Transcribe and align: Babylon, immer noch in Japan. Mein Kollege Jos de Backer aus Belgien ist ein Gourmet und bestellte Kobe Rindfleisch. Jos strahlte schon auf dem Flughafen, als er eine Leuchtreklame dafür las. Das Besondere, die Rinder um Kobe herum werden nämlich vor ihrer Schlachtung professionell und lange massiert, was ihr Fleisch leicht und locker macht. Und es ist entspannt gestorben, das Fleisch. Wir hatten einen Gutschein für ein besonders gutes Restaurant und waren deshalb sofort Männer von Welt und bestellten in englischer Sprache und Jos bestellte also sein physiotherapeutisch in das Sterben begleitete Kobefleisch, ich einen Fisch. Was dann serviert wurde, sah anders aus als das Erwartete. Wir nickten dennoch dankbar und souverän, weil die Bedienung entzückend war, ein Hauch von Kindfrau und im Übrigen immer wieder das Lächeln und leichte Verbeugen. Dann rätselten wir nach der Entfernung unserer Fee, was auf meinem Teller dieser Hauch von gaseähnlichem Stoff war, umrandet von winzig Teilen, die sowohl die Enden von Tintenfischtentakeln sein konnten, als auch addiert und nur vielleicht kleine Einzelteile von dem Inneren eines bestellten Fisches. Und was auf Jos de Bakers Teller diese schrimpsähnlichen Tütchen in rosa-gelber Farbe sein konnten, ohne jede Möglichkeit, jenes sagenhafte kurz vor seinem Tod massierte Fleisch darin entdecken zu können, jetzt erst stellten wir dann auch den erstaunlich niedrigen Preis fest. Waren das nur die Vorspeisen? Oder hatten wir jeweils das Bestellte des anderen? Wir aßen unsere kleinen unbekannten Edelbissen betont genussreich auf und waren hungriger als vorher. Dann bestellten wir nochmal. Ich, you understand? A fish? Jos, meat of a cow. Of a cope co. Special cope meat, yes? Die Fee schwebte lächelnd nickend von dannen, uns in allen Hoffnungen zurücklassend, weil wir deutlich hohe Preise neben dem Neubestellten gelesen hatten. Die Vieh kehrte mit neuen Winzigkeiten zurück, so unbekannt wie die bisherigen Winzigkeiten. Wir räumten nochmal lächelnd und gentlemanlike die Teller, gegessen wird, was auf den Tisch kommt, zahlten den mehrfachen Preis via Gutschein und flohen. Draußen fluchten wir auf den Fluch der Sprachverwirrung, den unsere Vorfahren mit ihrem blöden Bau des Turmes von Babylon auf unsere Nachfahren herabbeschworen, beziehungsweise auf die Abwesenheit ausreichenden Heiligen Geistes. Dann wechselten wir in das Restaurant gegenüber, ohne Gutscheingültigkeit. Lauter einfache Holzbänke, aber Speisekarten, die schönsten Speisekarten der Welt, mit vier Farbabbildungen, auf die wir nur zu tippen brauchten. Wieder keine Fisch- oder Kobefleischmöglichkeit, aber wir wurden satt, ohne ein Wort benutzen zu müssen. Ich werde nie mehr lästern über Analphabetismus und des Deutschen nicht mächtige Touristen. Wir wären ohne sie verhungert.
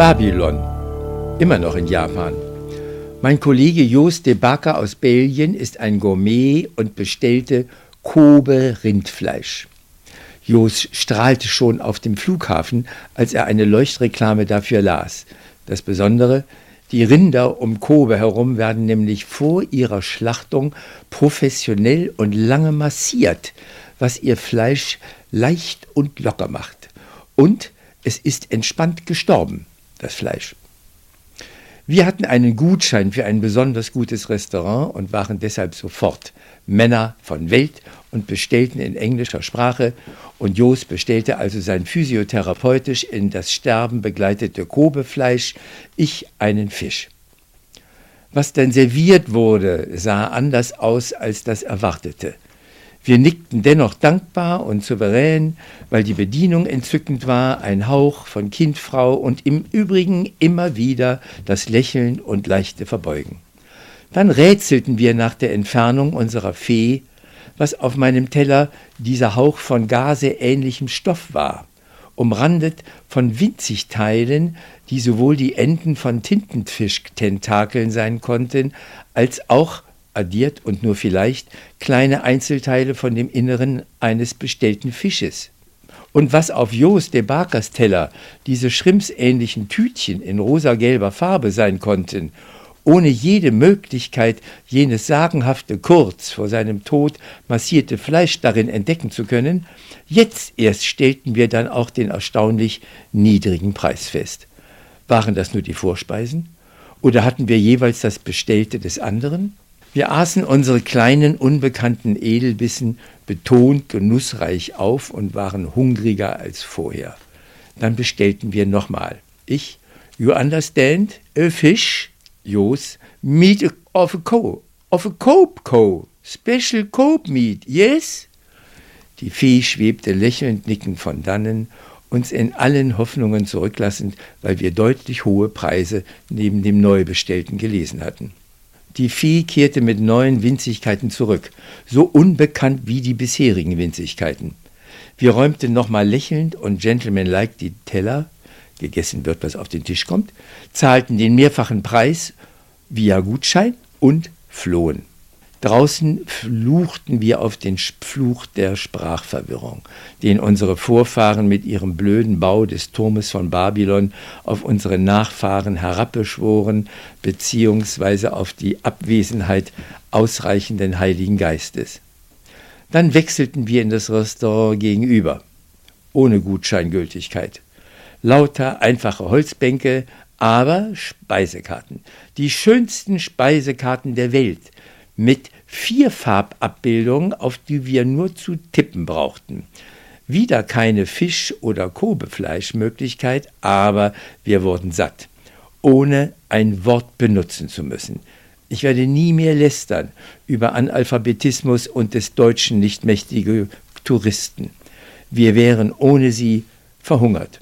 Babylon, 0.00 0.58
immer 1.40 1.58
noch 1.58 1.74
in 1.74 1.86
Japan. 1.86 2.32
Mein 3.20 3.38
Kollege 3.38 3.82
Jos 3.82 4.22
de 4.22 4.32
Backer 4.32 4.78
aus 4.78 4.94
Belgien 4.94 5.52
ist 5.52 5.78
ein 5.78 6.00
Gourmet 6.00 6.70
und 6.76 6.96
bestellte 6.96 7.66
Kobe 8.02 8.78
Rindfleisch. 8.82 9.68
Jos 10.42 10.88
strahlte 10.92 11.48
schon 11.48 11.82
auf 11.82 12.00
dem 12.00 12.16
Flughafen, 12.16 12.88
als 13.12 13.34
er 13.34 13.44
eine 13.44 13.66
Leuchtreklame 13.66 14.46
dafür 14.46 14.80
las. 14.80 15.26
Das 15.66 15.82
Besondere, 15.82 16.44
die 16.92 17.04
Rinder 17.04 17.60
um 17.60 17.78
Kobe 17.78 18.16
herum 18.16 18.56
werden 18.56 18.86
nämlich 18.86 19.26
vor 19.26 19.64
ihrer 19.70 20.00
Schlachtung 20.00 20.74
professionell 21.10 22.14
und 22.16 22.34
lange 22.34 22.72
massiert, 22.72 23.52
was 23.98 24.18
ihr 24.18 24.38
Fleisch 24.38 24.98
leicht 25.30 25.88
und 25.92 26.20
locker 26.20 26.48
macht. 26.48 26.88
Und 27.36 27.70
es 28.02 28.16
ist 28.16 28.50
entspannt 28.50 29.04
gestorben, 29.04 29.66
das 30.02 30.14
Fleisch. 30.14 30.54
Wir 31.86 32.06
hatten 32.06 32.24
einen 32.24 32.54
Gutschein 32.54 33.10
für 33.10 33.24
ein 33.24 33.40
besonders 33.40 33.90
gutes 33.92 34.28
Restaurant 34.28 34.94
und 34.94 35.12
waren 35.12 35.40
deshalb 35.40 35.74
sofort 35.74 36.32
Männer 36.66 37.16
von 37.20 37.50
Welt 37.50 37.82
und 38.12 38.26
bestellten 38.28 38.80
in 38.80 38.94
englischer 38.94 39.42
Sprache 39.42 39.92
und 40.38 40.56
Jos 40.56 40.84
bestellte 40.84 41.38
also 41.38 41.60
sein 41.60 41.86
physiotherapeutisch 41.86 43.04
in 43.04 43.30
das 43.30 43.52
Sterben 43.52 44.02
begleitete 44.02 44.66
Kobefleisch, 44.66 45.54
ich 45.96 46.26
einen 46.38 46.70
Fisch. 46.70 47.08
Was 48.32 48.52
dann 48.52 48.70
serviert 48.70 49.32
wurde, 49.32 49.88
sah 49.94 50.28
anders 50.28 50.72
aus 50.72 51.12
als 51.12 51.42
das 51.42 51.64
Erwartete. 51.64 52.34
Wir 53.02 53.18
nickten 53.18 53.62
dennoch 53.62 53.94
dankbar 53.94 54.66
und 54.66 54.84
souverän, 54.84 55.56
weil 55.88 56.04
die 56.04 56.14
Bedienung 56.14 56.66
entzückend 56.66 57.26
war, 57.26 57.62
ein 57.62 57.88
Hauch 57.88 58.26
von 58.26 58.50
Kindfrau 58.50 59.14
und 59.14 59.46
im 59.46 59.64
Übrigen 59.72 60.30
immer 60.38 60.76
wieder 60.76 61.20
das 61.46 61.70
Lächeln 61.70 62.20
und 62.20 62.46
leichte 62.46 62.84
Verbeugen. 62.84 63.38
Dann 64.12 64.30
rätselten 64.30 64.98
wir 64.98 65.14
nach 65.14 65.34
der 65.34 65.54
Entfernung 65.54 66.12
unserer 66.12 66.52
Fee, 66.52 67.02
was 67.56 67.78
auf 67.78 67.96
meinem 67.96 68.28
Teller 68.28 68.68
dieser 68.98 69.34
Hauch 69.34 69.58
von 69.58 69.86
gaseähnlichem 69.86 70.88
Stoff 70.88 71.32
war, 71.32 71.66
umrandet 72.16 72.82
von 73.08 73.40
winzig 73.40 73.88
Teilen, 73.88 74.56
die 74.90 75.00
sowohl 75.00 75.36
die 75.36 75.54
Enden 75.54 75.96
von 75.96 76.22
Tintenfischtentakeln 76.22 77.90
sein 77.90 78.20
konnten, 78.20 78.72
als 79.14 79.48
auch 79.48 79.82
addiert 80.14 80.60
und 80.64 80.82
nur 80.82 80.94
vielleicht 80.94 81.48
kleine 81.78 82.22
Einzelteile 82.22 82.94
von 82.94 83.14
dem 83.14 83.30
Inneren 83.30 83.82
eines 84.00 84.34
bestellten 84.34 84.92
Fisches. 84.92 85.50
Und 86.12 86.32
was 86.32 86.50
auf 86.50 86.72
Jos 86.72 87.10
de 87.10 87.22
Bakers 87.22 87.70
Teller 87.70 88.10
diese 88.46 88.70
schrimpsähnlichen 88.70 89.68
Tütchen 89.68 90.20
in 90.20 90.40
rosa-gelber 90.40 91.12
Farbe 91.12 91.52
sein 91.52 91.78
konnten, 91.78 92.32
ohne 92.84 93.08
jede 93.08 93.52
Möglichkeit, 93.52 94.40
jenes 94.66 95.06
sagenhafte 95.06 95.78
kurz 95.78 96.30
vor 96.30 96.48
seinem 96.48 96.82
Tod 96.82 97.18
massierte 97.46 97.98
Fleisch 97.98 98.40
darin 98.40 98.68
entdecken 98.68 99.10
zu 99.10 99.24
können, 99.24 99.66
jetzt 100.08 100.54
erst 100.56 100.86
stellten 100.86 101.34
wir 101.34 101.48
dann 101.48 101.68
auch 101.68 101.90
den 101.90 102.10
erstaunlich 102.10 102.80
niedrigen 103.12 103.74
Preis 103.74 104.08
fest. 104.08 104.46
Waren 105.08 105.34
das 105.34 105.52
nur 105.54 105.62
die 105.62 105.74
Vorspeisen? 105.74 106.48
Oder 107.02 107.24
hatten 107.24 107.48
wir 107.48 107.58
jeweils 107.58 108.00
das 108.00 108.18
Bestellte 108.18 108.78
des 108.78 108.98
anderen? 108.98 109.54
Wir 109.92 110.12
aßen 110.12 110.44
unsere 110.44 110.80
kleinen 110.80 111.36
unbekannten 111.36 112.14
Edelbissen 112.14 112.98
betont 113.26 113.88
genussreich 113.88 114.76
auf 114.76 115.10
und 115.10 115.34
waren 115.34 115.74
hungriger 115.74 116.38
als 116.38 116.62
vorher. 116.62 117.16
Dann 117.76 117.96
bestellten 117.96 118.52
wir 118.52 118.66
nochmal. 118.66 119.18
Ich, 119.46 119.80
you 120.16 120.32
understand? 120.32 121.20
A 121.36 121.50
fish? 121.50 122.10
Jos, 122.44 122.98
meat 123.20 123.68
of 123.92 124.14
a 124.14 124.18
cow. 124.18 124.60
Of 124.90 125.06
a 125.06 125.10
cope 125.10 125.62
co. 125.64 126.06
Special 126.22 126.84
cope 126.84 127.30
meat, 127.30 127.64
yes? 127.66 128.28
Die 129.20 129.30
Fee 129.30 129.62
schwebte 129.62 130.12
lächelnd 130.12 130.66
nickend 130.66 131.00
von 131.00 131.22
dannen, 131.22 131.68
uns 132.10 132.30
in 132.32 132.54
allen 132.54 132.96
Hoffnungen 132.96 133.44
zurücklassend, 133.44 134.16
weil 134.40 134.60
wir 134.60 134.70
deutlich 134.70 135.24
hohe 135.24 135.48
Preise 135.48 136.04
neben 136.28 136.62
dem 136.62 136.80
Neubestellten 136.80 137.58
gelesen 137.58 138.02
hatten. 138.02 138.32
Die 138.96 139.08
Vieh 139.08 139.44
kehrte 139.44 139.80
mit 139.80 140.00
neuen 140.00 140.42
Winzigkeiten 140.42 141.10
zurück, 141.10 141.50
so 141.86 142.02
unbekannt 142.02 142.82
wie 142.84 143.00
die 143.00 143.14
bisherigen 143.14 143.78
Winzigkeiten. 143.78 144.54
Wir 145.16 145.32
räumten 145.32 145.72
nochmal 145.72 146.08
lächelnd 146.08 146.54
und 146.56 146.80
gentlemanlike 146.80 147.54
die 147.60 147.72
Teller, 147.84 148.30
gegessen 148.78 149.26
wird, 149.26 149.42
was 149.42 149.56
auf 149.56 149.68
den 149.68 149.84
Tisch 149.84 150.06
kommt, 150.06 150.32
zahlten 150.72 151.18
den 151.18 151.34
mehrfachen 151.34 151.82
Preis 151.82 152.32
via 152.88 153.20
Gutschein 153.20 153.74
und 154.00 154.30
flohen. 154.48 155.09
Draußen 155.60 156.22
fluchten 156.26 157.20
wir 157.20 157.42
auf 157.42 157.58
den 157.58 157.76
Fluch 157.76 158.46
der 158.46 158.76
Sprachverwirrung, 158.76 159.82
den 160.22 160.40
unsere 160.40 160.74
Vorfahren 160.78 161.48
mit 161.48 161.66
ihrem 161.66 161.96
blöden 161.96 162.40
Bau 162.40 162.64
des 162.64 162.92
Turmes 162.92 163.30
von 163.30 163.50
Babylon 163.50 164.14
auf 164.44 164.64
unsere 164.64 164.96
Nachfahren 164.96 165.76
herabbeschworen, 165.76 166.88
beziehungsweise 167.20 168.32
auf 168.32 168.54
die 168.54 168.82
Abwesenheit 168.84 169.72
ausreichenden 170.10 170.98
Heiligen 170.98 171.36
Geistes. 171.36 172.00
Dann 172.90 173.12
wechselten 173.12 173.68
wir 173.68 173.82
in 173.82 173.90
das 173.90 174.08
Restaurant 174.08 174.80
gegenüber, 174.80 175.42
ohne 176.14 176.40
Gutscheingültigkeit. 176.40 177.60
Lauter 178.22 178.80
einfache 178.80 179.28
Holzbänke, 179.28 180.06
aber 180.38 180.88
Speisekarten, 180.94 182.02
die 182.38 182.48
schönsten 182.48 183.18
Speisekarten 183.18 184.14
der 184.14 184.32
Welt, 184.32 184.70
mit 185.16 185.50
vier 185.66 186.10
Farbabbildungen, 186.10 187.32
auf 187.34 187.58
die 187.58 187.86
wir 187.86 188.04
nur 188.04 188.34
zu 188.34 188.56
tippen 188.72 189.06
brauchten. 189.06 189.64
Wieder 190.26 190.62
keine 190.62 191.06
Fisch- 191.06 191.54
oder 191.60 191.88
Kobefleischmöglichkeit, 191.88 193.48
aber 193.60 194.14
wir 194.44 194.62
wurden 194.62 194.92
satt, 194.92 195.28
ohne 195.82 196.32
ein 196.48 196.84
Wort 196.84 197.18
benutzen 197.18 197.68
zu 197.68 197.82
müssen. 197.82 198.20
Ich 198.68 198.84
werde 198.84 199.06
nie 199.06 199.32
mehr 199.32 199.54
lästern 199.54 200.12
über 200.46 200.74
Analphabetismus 200.74 201.88
und 201.88 202.14
des 202.14 202.34
Deutschen 202.34 202.78
nicht 202.78 203.04
mächtige 203.04 203.68
Touristen. 204.04 204.70
Wir 205.30 205.56
wären 205.56 205.92
ohne 205.92 206.30
sie 206.30 206.64
verhungert. 207.02 207.60